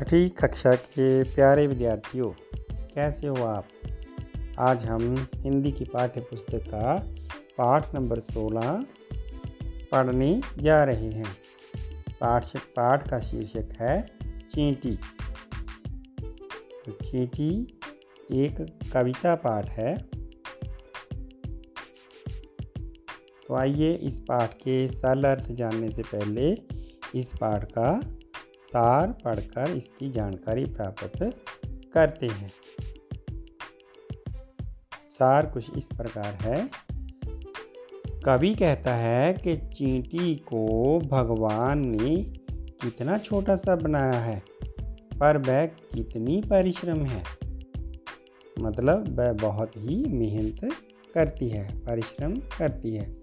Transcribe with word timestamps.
छठी 0.00 0.28
कक्षा 0.28 0.74
के 0.74 1.24
प्यारे 1.24 1.66
विद्यार्थियों, 1.66 2.30
कैसे 2.94 3.26
हो 3.26 3.34
आप? 3.34 3.64
आज 4.58 4.84
हम 4.84 5.26
हिंदी 5.34 5.72
की 5.72 5.84
पाठ्य 5.84 6.20
पुस्तक 6.20 6.58
का 6.58 6.96
पाठ 7.58 7.94
नंबर 7.94 8.20
16 8.20 8.84
पढ़ने 9.92 10.40
जा 10.58 10.84
रहे 10.84 11.10
हैं। 11.10 11.24
पाठ 12.20 12.56
पाठ 12.56 13.10
का 13.10 13.20
शीर्षक 13.20 13.68
है 13.80 14.06
चींटी। 14.50 14.98
चींटी 16.90 17.80
एक 18.32 18.78
कविता 18.92 19.34
पाठ 19.34 19.68
है। 19.70 19.96
तो 23.46 23.54
आइए 23.54 23.92
इस 23.92 24.14
पाठ 24.14 24.54
के 24.54 24.88
सरल 24.88 25.24
अर्थ 25.24 25.52
जानने 25.52 25.90
से 25.90 26.02
पहले 26.02 26.52
इस 27.20 27.26
पाठ 27.40 27.64
का 27.64 28.00
सार 28.70 29.12
पढ़कर 29.24 29.70
इसकी 29.76 30.10
जानकारी 30.10 30.64
प्राप्त 30.64 31.30
करते 31.94 32.26
हैं। 32.26 32.50
सार 35.10 35.46
कुछ 35.46 35.70
इस 35.76 35.84
प्रकार 35.84 36.34
है। 36.34 36.70
कवि 38.24 38.54
कहता 38.54 38.94
है 38.94 39.34
कि 39.34 39.56
चींटी 39.56 40.34
को 40.34 40.98
भगवान 40.98 41.78
ने 41.86 42.16
कितना 42.52 43.18
छोटा 43.18 43.56
सा 43.56 43.76
बनाया 43.76 44.20
है, 44.20 44.42
पर 45.20 45.38
वह 45.38 45.66
कितनी 45.66 46.42
परिश्रम 46.50 47.04
है। 47.04 47.22
मतलब 48.60 49.18
वह 49.18 49.32
बहुत 49.32 49.72
ही 49.76 50.04
मेहनत 50.04 50.72
करती 51.14 51.48
है, 51.48 51.78
परिश्रम 51.78 52.36
करती 52.36 52.94
है। 52.94 53.16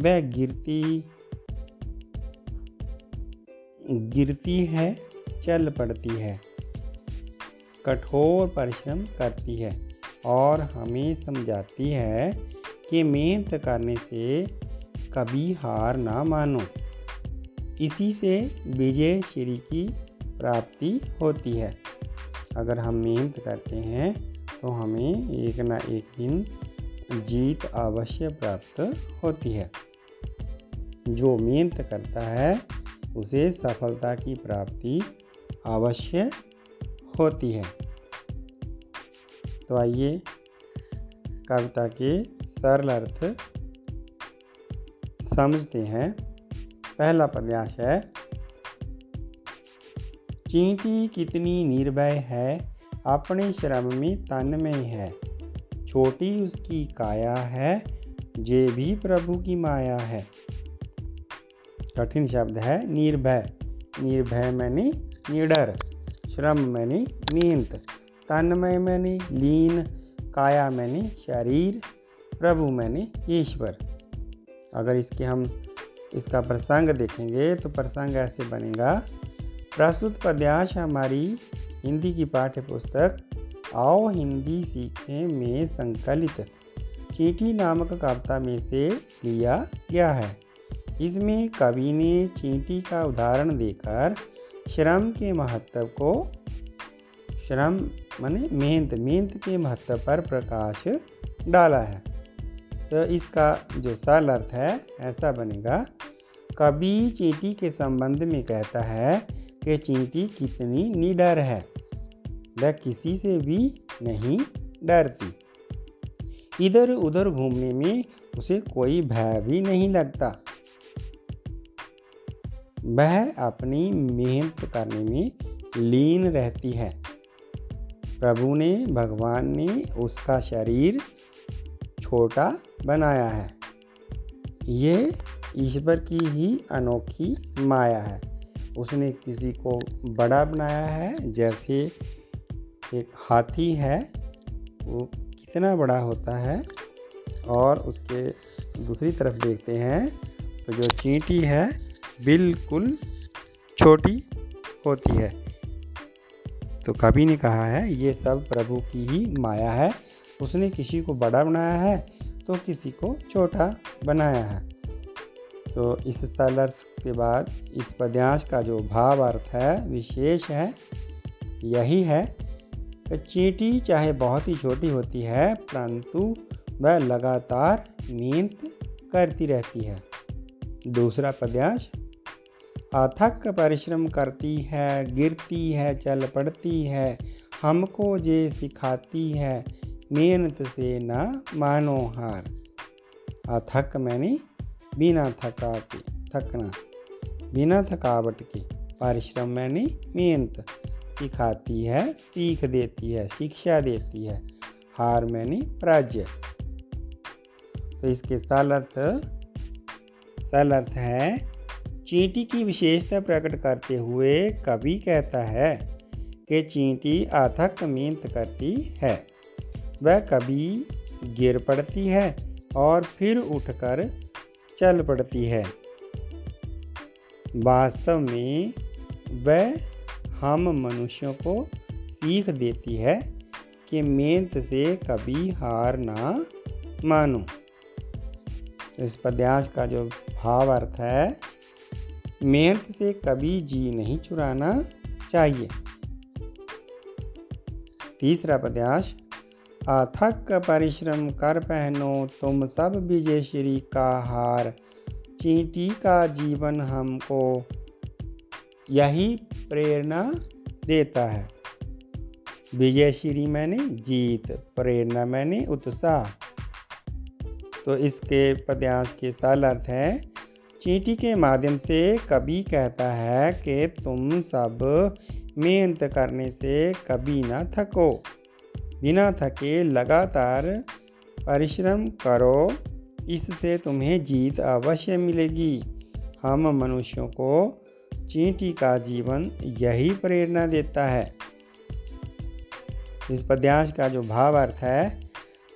वह 0.00 0.20
गिरती 0.20 1.04
गिरती 3.90 4.64
है, 4.64 4.96
चल 5.44 5.68
पड़ती 5.70 6.08
है। 6.08 6.40
कठोर 7.86 8.48
परिश्रम 8.48 9.02
करती 9.18 9.56
है 9.56 9.88
और 10.26 10.60
हमें 10.60 11.14
समझाती 11.22 11.88
है 11.88 12.30
कि 12.90 13.02
मेहनत 13.02 13.54
करने 13.54 13.96
से 13.96 14.46
कभी 15.12 15.52
हार 15.52 15.96
ना 15.96 16.24
मानो। 16.24 16.60
इसी 17.80 18.12
से 18.12 18.40
विजय 18.66 19.20
श्री 19.20 19.56
की 19.56 19.88
प्राप्ति 20.38 21.00
होती 21.22 21.52
है। 21.52 21.78
अगर 22.56 22.78
हम 22.78 22.94
मेहनत 22.94 23.38
करते 23.44 23.76
हैं 23.76 24.14
तो 24.62 24.68
हमें 24.68 25.32
एक 25.32 25.60
ना 25.60 25.76
एक 25.76 26.04
दिन 26.18 26.42
जीत 27.12 27.64
अवश्य 27.64 28.28
प्राप्त 28.28 28.80
होती 29.24 29.52
है। 29.52 29.70
जो 31.08 31.36
मेहनत 31.38 31.88
करता 31.90 32.20
है 32.20 32.60
उसे 33.18 33.50
सफलता 33.52 34.14
की 34.14 34.34
प्राप्ति 34.34 35.00
अवश्य 35.66 36.30
होती 37.18 37.52
है। 37.52 37.64
तो 39.68 39.76
आइए 39.76 40.20
कविता 41.48 41.88
के 41.88 42.24
सरल 42.44 42.88
अर्थ 42.88 43.24
समझते 45.34 45.78
हैं। 45.78 46.12
पहला 46.98 47.26
प्रयास 47.26 47.76
है, 47.80 48.00
चींटी 50.48 51.08
कितनी 51.08 51.64
निर्भय 51.64 52.24
है, 52.26 52.58
अपने 53.06 53.52
श्रम 53.52 53.94
में 53.94 54.24
तन 54.24 54.58
में 54.62 54.84
है। 54.84 55.14
छोटी 55.86 56.44
उसकी 56.44 56.84
काया 56.84 57.34
है, 57.34 57.82
जे 58.38 58.66
भी 58.66 58.94
प्रभु 58.94 59.38
की 59.38 59.54
माया 59.56 59.96
है। 59.96 60.26
कठिन 61.98 62.26
शब्द 62.26 62.58
है, 62.58 62.92
निर्भय। 62.92 63.52
निर्भय 64.02 64.50
मैंने 64.50 64.92
निडर 65.30 65.72
श्रम 66.34 66.60
मैंने 66.60 67.06
नींद 67.34 67.80
तन्मय 68.28 68.78
मैंने 68.78 69.18
लीन। 69.32 69.82
काया 70.34 70.70
मैंने 70.70 71.02
शरीर। 71.04 71.80
प्रभु 72.40 72.66
मैंने 72.66 73.08
ईश्वर। 73.30 73.76
अगर 74.74 74.96
इसके 74.96 75.24
हम 75.24 75.44
इसका 76.14 76.40
प्रसंग 76.40 76.88
देखेंगे 76.88 77.54
तो 77.54 77.68
प्रसंग 77.68 78.16
ऐसे 78.16 78.48
बनेगा। 78.48 79.02
प्रस्तुत 79.76 80.18
पद्यांश 80.24 80.76
हमारी 80.78 81.36
हिंदी 81.84 82.14
की 82.14 82.24
पाठ्य 82.24 82.60
पुस्तक 82.60 83.16
आओ 83.76 84.08
हिंदी 84.08 84.64
सीखे 84.64 85.26
में 85.26 85.66
संकलित। 85.68 86.46
चीटी 87.14 87.52
नामक 87.52 87.88
कविता 87.92 88.38
में 88.38 88.58
से 88.58 88.88
लिया 89.24 89.68
गया 89.92 90.12
है। 90.12 90.47
इसमें 91.00 91.48
कवि 91.48 91.92
ने 91.92 92.26
चींटी 92.26 92.80
का 92.80 93.04
उदाहरण 93.04 93.56
देकर 93.56 94.14
श्रम 94.70 95.10
के 95.10 95.32
महत्व 95.32 95.84
को, 95.84 96.32
श्रम 97.48 97.90
माने 98.20 98.48
मेहनत 98.52 98.94
मेहनत 98.94 99.36
के 99.36 99.56
महत्व 99.56 99.96
पर 99.96 100.20
प्रकाश 100.20 100.84
डाला 101.48 101.78
है। 101.78 102.02
तो 102.90 103.02
इसका 103.02 103.68
जो 103.78 103.94
सरल 103.94 104.28
अर्थ 104.28 104.54
है, 104.54 104.80
ऐसा 105.00 105.32
बनेगा। 105.32 105.86
कवि 106.58 107.10
चींटी 107.10 107.54
के 107.54 107.70
संबंध 107.70 108.22
में 108.22 108.42
कहता 108.44 108.80
है 108.80 109.26
कि 109.64 109.76
चींटी 109.76 110.26
कितनी 110.26 110.94
निडर 110.94 111.38
है, 111.38 111.68
वह 112.62 112.72
किसी 112.72 113.16
से 113.16 113.38
भी 113.38 113.80
नहीं 114.02 114.38
डरती। 114.84 115.34
इधर 116.66 116.90
उधर 116.90 117.28
घूमने 117.28 117.72
में 117.72 118.04
उसे 118.38 118.60
कोई 118.60 119.00
भय 119.02 119.40
भी 119.40 119.60
नहीं 119.60 119.88
लगता। 119.88 120.42
वह 122.88 123.32
अपनी 123.32 123.90
मेहनत 123.90 124.64
करने 124.64 124.98
में 124.98 125.30
लीन 125.76 126.26
रहती 126.26 126.70
है। 126.70 127.02
प्रभु 128.20 128.54
ने, 128.54 128.86
भगवान 128.86 129.56
ने 129.56 129.82
उसका 129.82 130.40
शरीर 130.40 131.00
छोटा 132.00 132.58
बनाया 132.86 133.28
है। 133.28 133.54
ये 134.64 135.14
ईश्वर 135.56 136.00
की 136.00 136.18
ही 136.22 136.64
अनोखी 136.70 137.54
माया 137.60 137.98
है। 137.98 138.20
उसने 138.78 139.12
किसी 139.12 139.52
को 139.52 139.80
बड़ा 140.04 140.44
बनाया 140.44 140.86
है, 140.86 141.32
जैसे 141.32 141.90
एक 142.94 143.08
हाथी 143.14 143.72
है, 143.72 144.12
वो 144.84 145.10
कितना 145.14 145.76
बड़ा 145.76 145.98
होता 145.98 146.38
है, 146.38 146.62
और 147.48 147.78
उसके 147.78 148.28
दूसरी 148.86 149.12
तरफ़ 149.12 149.34
देखते 149.34 149.74
हैं 149.74 150.20
तो 150.66 150.72
जो 150.72 150.84
चींटी 150.84 151.38
है 151.38 151.87
बिल्कुल 152.20 152.96
छोटी 153.78 154.22
होती 154.86 155.16
है। 155.16 155.28
तो 156.86 156.92
कवि 156.92 157.24
ने 157.24 157.36
कहा 157.36 157.64
है, 157.64 157.92
ये 157.94 158.12
सब 158.14 158.48
प्रभु 158.48 158.76
की 158.92 159.06
ही 159.06 159.24
माया 159.38 159.70
है। 159.70 159.90
उसने 160.40 160.70
किसी 160.70 161.00
को 161.02 161.14
बड़ा 161.14 161.42
बनाया 161.44 161.80
है 161.80 161.96
तो 162.46 162.54
किसी 162.56 162.90
को 162.90 163.16
छोटा 163.30 163.74
बनाया 164.04 164.44
है। 164.44 164.68
तो 165.68 165.96
इस 166.06 166.16
सरल 166.16 166.58
अर्थ 166.58 166.84
के 167.02 167.12
बाद 167.12 167.50
इस 167.74 167.92
पद्यांश 168.00 168.44
का 168.50 168.60
जो 168.62 168.78
भाव 168.78 169.20
अर्थ 169.20 169.48
है, 169.54 169.88
विशेष 169.88 170.48
है, 170.50 170.74
यही 171.64 172.02
है 172.02 172.24
कि 172.40 173.16
चींटी 173.18 173.78
चाहे 173.80 174.12
बहुत 174.12 174.48
ही 174.48 174.54
छोटी 174.54 174.88
होती 174.88 175.22
है, 175.22 175.54
परंतु 175.54 176.34
वह 176.80 176.98
लगातार 176.98 177.84
मेहनत 178.10 178.58
करती 179.12 179.46
रहती 179.46 179.84
है। 179.84 180.02
दूसरा 180.88 181.30
पद्यांश 181.30 181.88
अथक 182.94 183.48
परिश्रम 183.48 184.08
करती 184.08 184.56
है, 184.56 185.14
गिरती 185.14 185.72
है, 185.72 185.98
चल 185.98 186.26
पड़ती 186.26 186.82
है, 186.86 187.18
हमको 187.62 188.18
जे 188.18 188.48
सिखाती 188.48 189.30
है, 189.32 189.64
मेहनत 190.12 190.62
से 190.62 190.98
ना 190.98 191.42
मानो 191.56 191.98
हार। 191.98 192.44
अथक 193.48 193.96
मैंने 193.96 194.38
बिना 194.98 195.30
थका 195.30 195.72
के 195.78 195.98
थकना, 195.98 196.70
बिना 197.54 197.82
थकावट 197.82 198.42
के 198.42 198.60
परिश्रम 198.74 199.48
मैंने 199.48 199.86
मेहनत 200.16 200.64
सिखाती 201.18 201.84
है, 201.84 202.12
सीख 202.12 202.64
देती 202.64 203.12
है, 203.12 203.28
शिक्षा 203.28 203.80
देती 203.80 204.24
है, 204.24 204.42
हार 204.98 205.24
मैंने 205.24 205.60
प्राज्य। 205.60 206.26
तो 208.00 208.08
इसके 208.08 208.38
सरल 208.38 208.70
अर्थ 208.70 208.98
सरल 210.44 210.70
अर्थ 210.70 210.90
है 210.90 211.57
चींटी 212.08 212.44
की 212.44 212.64
विशेषता 212.64 213.20
प्रकट 213.20 213.62
करते 213.62 213.96
हुए 213.96 214.50
कवि 214.50 214.98
कहता 214.98 215.42
है 215.42 215.98
कि 216.48 216.62
चींटी 216.62 217.24
अथक 217.24 217.82
मेहनत 217.82 218.22
करती 218.34 218.94
है। 218.98 219.26
वह 220.02 220.20
कभी 220.20 220.86
गिर 221.24 221.58
पड़ती 221.58 222.06
है 222.06 222.36
और 222.76 223.02
फिर 223.02 223.38
उठकर 223.38 224.20
चल 224.78 225.02
पड़ती 225.02 225.44
है। 225.44 225.64
वास्तव 227.56 228.18
में 228.18 228.72
वह 229.30 229.74
हम 230.30 230.68
मनुष्यों 230.68 231.32
को 231.32 231.68
सीख 231.92 232.50
देती 232.50 232.96
है 232.96 233.34
कि 233.90 234.02
मेहनत 234.02 234.58
से 234.58 234.96
कभी 234.96 235.50
हार 235.50 235.96
ना 235.96 236.44
मानो। 237.04 237.44
इस 238.98 239.16
पद्यांश 239.16 239.68
का 239.68 239.86
जो 239.86 240.04
भाव 240.34 240.68
अर्थ 240.68 241.00
है 241.00 241.40
मेहनत 242.42 242.86
से 242.98 243.12
कभी 243.12 243.60
जी 243.60 243.90
नहीं 243.90 244.18
चुराना 244.18 244.84
चाहिए। 245.30 245.68
तीसरा 248.20 248.56
पद्यांश 248.56 249.16
अथक 249.88 250.52
परिश्रम 250.52 251.30
कर 251.30 251.58
पहनो 251.58 252.26
तुम 252.26 252.66
सब 252.66 253.08
विजय 253.08 253.42
श्री 253.42 253.80
का 253.80 254.18
हार। 254.18 254.74
चींटी 255.40 255.88
का 255.88 256.26
जीवन 256.26 256.80
हमको 256.80 257.64
यही 258.90 259.36
प्रेरणा 259.54 260.34
देता 260.86 261.26
है। 261.26 261.48
विजय 262.74 263.12
श्री 263.12 263.46
मैंने 263.46 263.78
जीत, 263.78 264.52
प्रेरणा 264.52 265.24
मैंने 265.24 265.66
उत्साह। 265.66 266.30
तो 267.86 267.96
इसके 267.96 268.54
पद्यांश 268.54 269.16
के 269.20 269.32
सरल 269.32 269.62
अर्थ 269.62 269.88
है 269.88 270.37
चींटी 270.82 271.16
के 271.16 271.34
माध्यम 271.34 271.76
से 271.78 272.16
कभी 272.16 272.62
कहता 272.62 273.12
है 273.12 273.52
कि 273.52 273.86
तुम 274.04 274.40
सब 274.40 274.78
मेहनत 275.58 276.04
करने 276.04 276.50
से 276.50 276.92
कभी 276.92 277.40
ना 277.42 277.64
थको। 277.64 278.22
बिना 279.02 279.32
थके 279.32 279.82
लगातार 279.82 280.84
परिश्रम 281.46 282.06
करो, 282.06 282.72
इससे 283.28 283.78
तुम्हें 283.78 284.24
जीत 284.24 284.60
अवश्य 284.60 285.16
मिलेगी। 285.16 285.82
हम 286.42 286.68
मनुष्यों 286.80 287.26
को 287.26 287.82
चींटी 288.30 288.72
का 288.72 288.98
जीवन 288.98 289.50
यही 289.80 290.10
प्रेरणा 290.10 290.66
देता 290.66 291.08
है। 291.08 291.34
इस 293.30 293.42
पद्यांश 293.42 293.92
का 293.92 294.08
जो 294.08 294.22
भाव 294.22 294.58
अर्थ 294.58 294.76
है, 294.76 295.20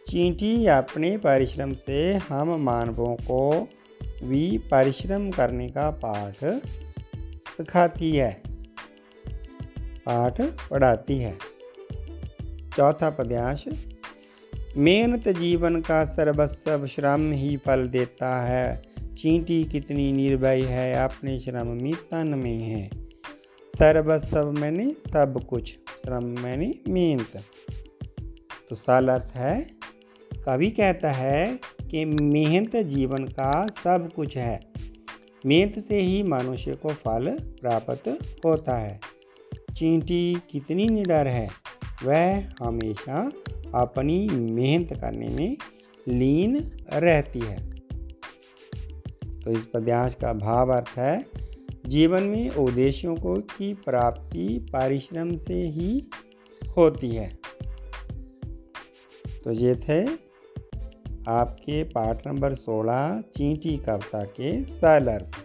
चींटी 0.09 0.67
अपने 0.67 1.17
परिश्रम 1.17 1.73
से 1.73 2.15
हम 2.15 2.63
मानवों 2.63 3.15
को 3.15 3.69
भी 4.25 4.59
परिश्रम 4.59 5.31
करने 5.31 5.69
का 5.69 5.91
पाठ 5.91 6.45
सिखाती 7.49 8.11
है। 8.11 8.43
पाठ 10.07 10.41
पढ़ाती 10.41 11.19
है। 11.19 11.39
चौथा 12.77 13.11
पद्यांश, 13.11 13.65
मेहनत 14.77 15.29
जीवन 15.29 15.81
का 15.81 16.05
सर्वस्व 16.05 16.87
श्रम 16.87 17.33
ही 17.33 17.57
फल 17.57 17.89
देता 17.89 18.43
है। 18.43 18.83
चींटी 19.19 19.65
कितनी 19.65 20.13
निर्भय 20.13 20.63
है, 20.63 20.95
अपने 20.95 21.41
श्रम 21.41 21.67
में 21.67 21.95
तन 21.95 22.29
में 22.29 22.59
है। 22.59 22.91
सर्वस्व 23.67 24.53
मैंने 24.53 24.91
सब 24.91 25.47
कुछ, 25.49 25.71
श्रम 25.73 26.25
मैंने 26.25 26.75
मेहनत। 26.89 27.43
तो 28.71 28.77
साल 28.77 29.09
अर्थ 29.09 29.33
है, 29.35 29.67
कवि 30.47 30.71
कहता 30.71 31.11
है 31.11 31.59
कि 31.95 32.05
मेहनत 32.05 32.77
जीवन 32.77 33.25
का 33.25 33.67
सब 33.67 34.13
कुछ 34.17 34.37
है। 34.37 34.61
मेहनत 35.47 35.79
से 35.79 36.01
ही 36.01 36.23
मनुष्य 36.23 36.73
को 36.75 36.89
फल 36.89 37.39
प्राप्त 37.39 38.09
होता 38.45 38.77
है। 38.77 39.01
चींटी 39.77 40.43
कितनी 40.51 40.89
निडर 40.89 41.29
है। 41.29 41.49
वह 42.05 42.49
हमेशा 42.63 43.31
अपनी 43.75 44.29
मेहनत 44.29 44.93
करने 45.01 45.29
में 45.29 45.57
लीन 46.09 46.71
रहती 46.93 47.41
है। 47.41 47.71
तो 49.41 49.51
इस 49.51 49.67
पद्यांश 49.67 50.15
का 50.15 50.33
भाव 50.33 50.73
अर्थ 50.73 50.99
है, 50.99 51.27
जीवन 51.87 52.23
में 52.23 52.51
उद्देश्यों 52.51 53.17
को 53.17 53.35
की 53.35 53.75
प्राप्ति 53.75 54.67
परिश्रम 54.73 55.37
से 55.37 55.63
ही 55.63 56.05
होती 56.77 57.09
है। 57.09 57.39
तो 59.45 59.53
ये 59.53 59.75
थे 59.75 60.32
आपके 61.29 61.83
पाठ 61.83 62.27
नंबर 62.27 62.55
16 62.55 63.21
चींटी 63.21 63.77
कविता 63.77 64.25
के 64.25 64.65
सरल 64.65 65.07
अर्थ 65.07 65.37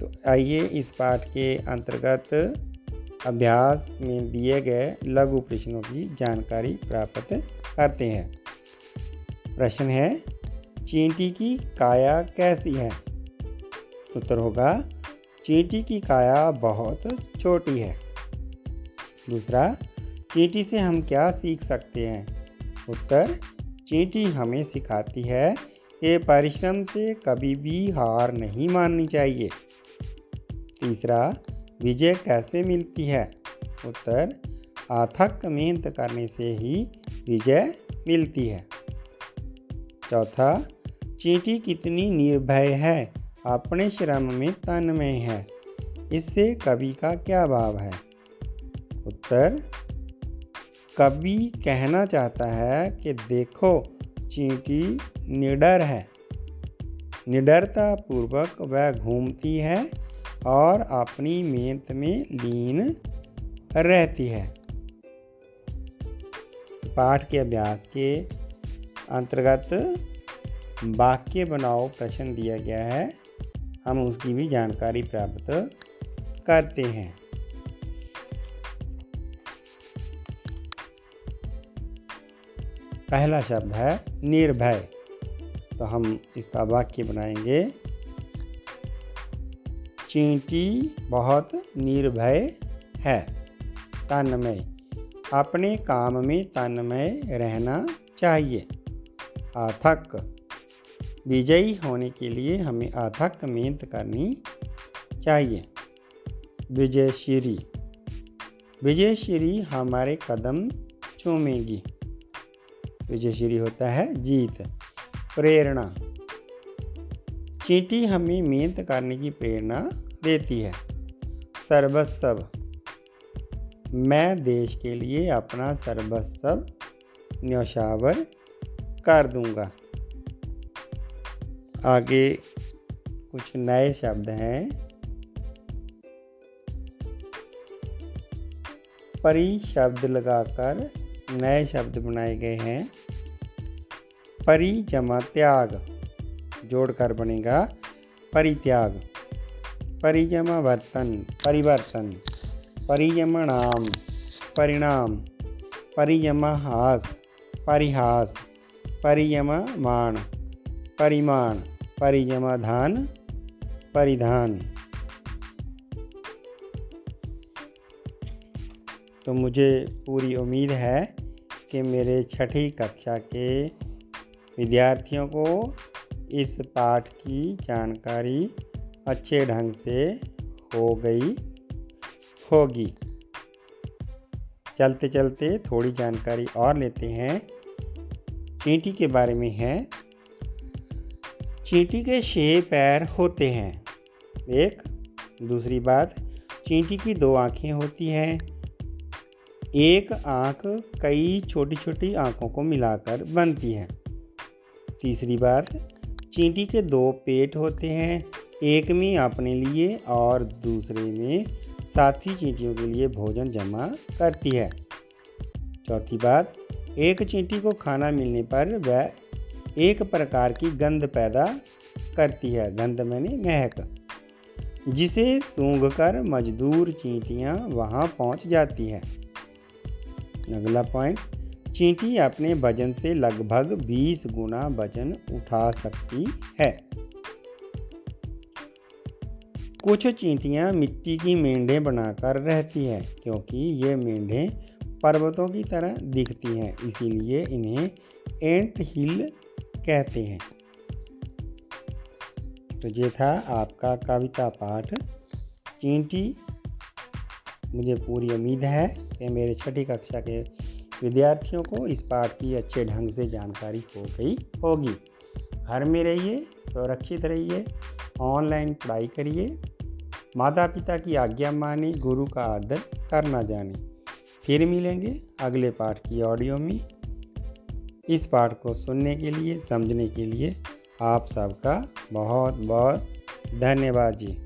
तो 0.00 0.30
आइए 0.30 0.60
इस 0.60 0.86
पाठ 0.86 1.28
के 1.28 1.56
अंतर्गत 1.56 2.54
अभ्यास 3.26 3.88
में 4.00 4.32
दिए 4.32 4.60
गए 4.60 4.96
लघु 5.04 5.40
प्रश्नों 5.40 5.80
की 5.80 6.14
जानकारी 6.14 6.72
प्राप्त 6.72 7.42
करते 7.76 8.04
हैं। 8.04 8.38
प्रश्न 9.56 9.84
है, 9.84 10.22
चींटी 10.86 11.30
की 11.30 11.56
काया 11.56 12.22
कैसी 12.22 12.74
है? 12.74 12.90
उत्तर 14.16 14.38
होगा, 14.38 14.88
चींटी 15.44 15.82
की 15.82 16.00
काया 16.00 16.50
बहुत 16.50 17.02
छोटी 17.40 17.80
है। 17.80 17.96
दूसरा, 19.30 19.76
चींटी 20.00 20.64
से 20.64 20.78
हम 20.78 21.02
क्या 21.02 21.30
सीख 21.30 21.64
सकते 21.64 22.06
हैं? 22.06 22.43
उत्तर 22.88 23.40
चींटी 23.88 24.24
हमें 24.24 24.64
सिखाती 24.64 25.22
है 25.22 25.54
कि 26.00 26.18
परिश्रम 26.18 26.82
से 26.82 27.14
कभी 27.14 27.54
भी 27.54 27.90
हार 27.90 28.32
नहीं 28.32 28.68
माननी 28.68 29.06
चाहिए। 29.06 29.48
तीसरा, 30.80 31.36
विजय 31.82 32.14
कैसे 32.14 32.62
मिलती 32.62 33.04
है? 33.04 33.30
उत्तर 33.86 34.42
अथक 34.90 35.40
मेहनत 35.46 35.86
करने 35.86 36.26
से 36.26 36.54
ही 36.54 36.88
विजय 37.28 37.74
मिलती 38.08 38.48
है। 38.48 38.66
चौथा, 40.10 40.68
चींटी 41.20 41.58
कितनी 41.58 42.10
निर्भय 42.10 42.68
है? 42.68 43.12
अपने 43.46 43.90
श्रम 43.90 44.34
में 44.34 44.52
तन 44.52 44.84
में 44.84 45.20
है। 45.20 45.46
इससे 46.12 46.54
कवि 46.54 46.92
का 46.92 47.14
क्या 47.14 47.46
भाव 47.46 47.78
है? 47.78 47.90
उत्तर 49.06 49.62
कवि 50.98 51.52
कहना 51.64 52.06
चाहता 52.06 52.46
है 52.46 52.90
कि 52.90 53.12
देखो, 53.12 53.98
चींटी 54.20 54.98
निडर 55.28 55.82
है। 55.82 56.08
निडरता 57.28 57.94
पूर्वक 57.94 58.56
वह 58.60 58.92
घूमती 58.92 59.56
है 59.56 59.90
और 60.46 60.80
अपनी 60.80 61.42
मेहनत 61.42 61.92
में 61.92 62.26
लीन 62.32 62.96
रहती 63.76 64.26
है। 64.26 64.54
पाठ 66.96 67.30
के 67.30 67.38
अभ्यास 67.38 67.86
के 67.96 68.20
अंतर्गत 69.10 69.94
वाक्य 70.84 71.44
बनाओ 71.44 71.88
प्रश्न 71.88 72.34
दिया 72.34 72.56
गया 72.56 72.84
है। 72.84 73.14
हम 73.86 74.06
उसकी 74.06 74.34
भी 74.34 74.48
जानकारी 74.48 75.02
प्राप्त 75.02 75.70
करते 76.46 76.82
हैं। 76.82 77.23
पहला 83.14 83.40
शब्द 83.40 83.72
है 83.72 84.04
निर्भय। 84.22 84.88
तो 85.78 85.84
हम 85.84 86.20
इसका 86.36 86.62
वाक्य 86.62 87.02
बनाएँगे। 87.02 87.72
चींटी 90.10 90.96
बहुत 91.10 91.50
निर्भय 91.76 92.54
है। 92.96 93.46
तन्मय 94.04 94.66
अपने 95.34 95.76
काम 95.76 96.26
में 96.26 96.44
तन्मय 96.44 97.20
रहना 97.26 97.86
चाहिए। 98.18 98.66
अथक 99.56 100.34
विजयी 101.28 101.74
होने 101.74 102.10
के 102.10 102.28
लिए 102.28 102.56
हमें 102.56 102.90
अथक 102.90 103.44
मेहनत 103.44 103.84
करनी 103.84 104.42
चाहिए। 105.24 105.64
विजयश्री 106.72 107.58
विजयश्री 108.82 109.60
हमारे 109.60 110.18
कदम 110.30 110.68
चूमेगी। 111.18 111.82
विजयश्री 113.10 113.56
होता 113.56 113.90
है, 113.90 114.14
जीत। 114.14 114.62
प्रेरणा। 115.36 115.94
चींटी 117.66 118.06
हमें 118.06 118.42
मेहनत 118.42 118.80
करने 118.88 119.16
की 119.16 119.30
प्रेरणा 119.30 119.90
देती 120.24 120.60
है। 120.60 120.72
सर्वस्व। 121.68 122.48
मैं 123.94 124.42
देश 124.42 124.78
के 124.82 124.94
लिए 124.94 125.28
अपना 125.28 125.74
सर्वस्व 125.74 126.66
न्यौछावर 127.44 128.26
कर 129.06 129.26
दूँगा। 129.26 129.72
आगे 131.84 132.38
कुछ 133.08 133.56
नए 133.56 133.92
शब्द 133.92 134.30
हैं। 134.30 134.88
परी 139.24 139.58
शब्द 139.58 140.04
लगाकर 140.04 140.90
नए 141.34 141.66
शब्द 141.66 141.98
बनाए 141.98 142.36
गए 142.36 142.56
हैं। 142.56 142.90
परी 144.46 144.82
जमा 144.82 145.20
त्याग, 145.20 145.86
जोड़कर 146.64 147.12
बनेगा 147.12 147.68
परित्याग। 148.34 149.00
परिजमा 150.02 150.58
वर्तन, 150.58 151.26
परिवर्तन। 151.44 152.10
परिजमा 152.10 152.88
परिजमणाम 152.88 153.92
परिणाम। 154.56 155.16
परिजमा 155.96 156.52
हास, 156.52 157.16
परिहास। 157.66 158.34
परियममान 159.04 160.16
परिमाण 160.98 161.58
परिजमा 162.00 162.56
धान, 162.56 163.08
परिधान। 163.94 164.60
तो 169.26 169.32
मुझे 169.32 170.02
पूरी 170.06 170.34
उम्मीद 170.34 170.70
है 170.70 171.16
कि 171.74 171.82
मेरे 171.82 172.22
छठी 172.22 172.70
कक्षा 172.70 173.18
के 173.18 173.64
विद्यार्थियों 174.58 175.26
को 175.26 175.76
इस 176.32 176.58
पाठ 176.60 177.08
की 177.08 177.56
जानकारी 177.56 178.50
अच्छे 179.08 179.46
ढंग 179.46 179.72
से 179.72 180.02
हो 180.74 180.94
गई 180.94 181.36
होगी। 182.52 182.94
चलते 184.78 185.08
चलते 185.08 185.58
थोड़ी 185.58 185.92
जानकारी 185.92 186.46
और 186.56 186.78
लेते 186.78 187.06
हैं। 187.06 187.46
चींटी 188.58 188.92
के 188.92 189.06
बारे 189.06 189.34
में 189.34 189.50
है। 189.50 189.88
चींटी 191.66 192.02
के 192.02 192.22
छः 192.22 192.60
पैर 192.60 193.02
होते 193.02 193.50
हैं। 193.50 193.84
एक, 194.50 194.82
दूसरी 195.42 195.80
बात, 195.80 196.14
चींटी 196.66 196.96
की 196.96 197.14
दो 197.14 197.34
आँखें 197.34 197.72
होती 197.72 198.06
हैं। 198.06 198.53
एक 199.74 200.12
आँख 200.12 200.60
कई 201.02 201.40
छोटी 201.40 201.76
छोटी 201.76 202.12
आँखों 202.14 202.48
को 202.48 202.62
मिलाकर 202.62 203.22
बनती 203.24 203.72
है। 203.72 203.86
तीसरी 205.02 205.36
बात 205.36 205.70
चींटी 206.34 206.66
के 206.66 206.82
दो 206.82 207.10
पेट 207.26 207.56
होते 207.56 207.88
हैं, 207.88 208.24
एक 208.62 208.90
में 208.90 209.16
अपने 209.18 209.54
लिए 209.54 209.96
और 210.08 210.42
दूसरे 210.64 211.02
में 211.02 211.44
साथी 211.94 212.34
चींटियों 212.34 212.74
के 212.74 212.86
लिए 212.86 213.08
भोजन 213.08 213.50
जमा 213.50 213.86
करती 214.18 214.56
है। 214.56 214.68
चौथी 215.88 216.16
बात, 216.16 216.54
एक 216.98 217.22
चींटी 217.22 217.60
को 217.60 217.70
खाना 217.72 218.10
मिलने 218.10 218.42
पर 218.42 218.76
वह 218.78 219.10
एक 219.78 220.02
प्रकार 220.02 220.52
की 220.52 220.70
गंध 220.76 221.06
पैदा 221.06 221.46
करती 222.16 222.52
है, 222.52 222.74
गंध 222.76 223.00
मैंने 223.00 223.36
महक, 223.38 223.86
जिसे 224.88 225.40
सूंघ 225.40 225.92
कर 225.92 226.22
मजदूर 226.22 226.92
चींटियाँ 226.92 227.56
वहाँ 227.68 228.06
पहुँच 228.18 228.46
जाती 228.46 228.88
है। 228.88 229.23
अगला 230.52 230.82
पॉइंट 230.82 231.18
चींटी 231.72 232.16
अपने 232.16 232.54
वज़न 232.54 232.92
से 232.92 233.14
लगभग 233.14 233.72
20 233.72 234.26
गुना 234.26 234.66
वज़न 234.66 235.12
उठा 235.12 235.70
सकती 235.70 236.24
है। 236.60 236.80
कुछ 239.84 240.06
चींटियाँ 240.06 240.72
मिट्टी 240.72 241.16
की 241.16 241.34
मेंढे 241.34 241.80
बनाकर 241.80 242.40
रहती 242.40 242.84
हैं, 242.84 243.04
क्योंकि 243.22 243.86
ये 243.86 243.96
मेंढे 243.96 244.48
पर्वतों 245.02 245.48
की 245.48 245.64
तरह 245.64 245.96
दिखती 246.02 246.58
हैं, 246.58 246.76
इसीलिए 246.88 247.44
इन्हें 247.44 247.90
एंट 248.42 248.74
हिल 248.78 249.32
कहते 249.86 250.24
हैं। 250.24 250.38
तो 252.82 252.88
ये 252.88 253.10
था 253.10 253.44
आपका 253.48 253.96
कविता 253.96 254.48
पाठ। 254.48 254.94
चींटी 255.68 256.36
मुझे 257.74 257.94
पूरी 257.94 258.28
उम्मीद 258.28 258.64
है 258.64 258.96
कि 259.18 259.28
मेरे 259.28 259.54
छठी 259.54 259.84
कक्षा 259.84 260.20
के 260.20 260.40
विद्यार्थियों 261.02 261.62
को 261.62 261.86
इस 261.86 262.02
पाठ 262.02 262.26
की 262.26 262.54
अच्छे 262.54 262.84
ढंग 262.84 263.10
से 263.10 263.26
जानकारी 263.26 263.84
हो 263.96 264.02
गई 264.02 264.36
होगी। 264.62 264.96
घर 265.64 265.84
में 265.84 266.04
रहिए, 266.04 266.46
सुरक्षित 266.68 267.24
रहिए, 267.24 267.64
ऑनलाइन 268.20 268.74
पढ़ाई 268.74 269.06
करिए। 269.06 269.58
माता 270.36 270.66
पिता 270.66 270.98
की 270.98 271.14
आज्ञा 271.14 271.52
माने, 271.52 271.92
गुरु 271.92 272.24
का 272.24 272.40
आदर 272.40 272.78
करना 273.10 273.42
जाने। 273.42 273.72
फिर 274.44 274.66
मिलेंगे 274.66 275.22
अगले 275.40 275.70
पाठ 275.70 275.98
की 275.98 276.22
ऑडियो 276.22 276.58
में। 276.58 276.80
इस 278.08 278.26
पाठ 278.26 278.60
को 278.60 278.74
सुनने 278.74 279.16
के 279.16 279.30
लिए, 279.30 279.60
समझने 279.70 280.08
के 280.08 280.26
लिए 280.26 280.56
आप 281.02 281.26
सबका 281.26 281.88
बहुत 282.12 282.54
बहुत 282.54 283.06
धन्यवाद 283.58 284.14
जी। 284.14 284.38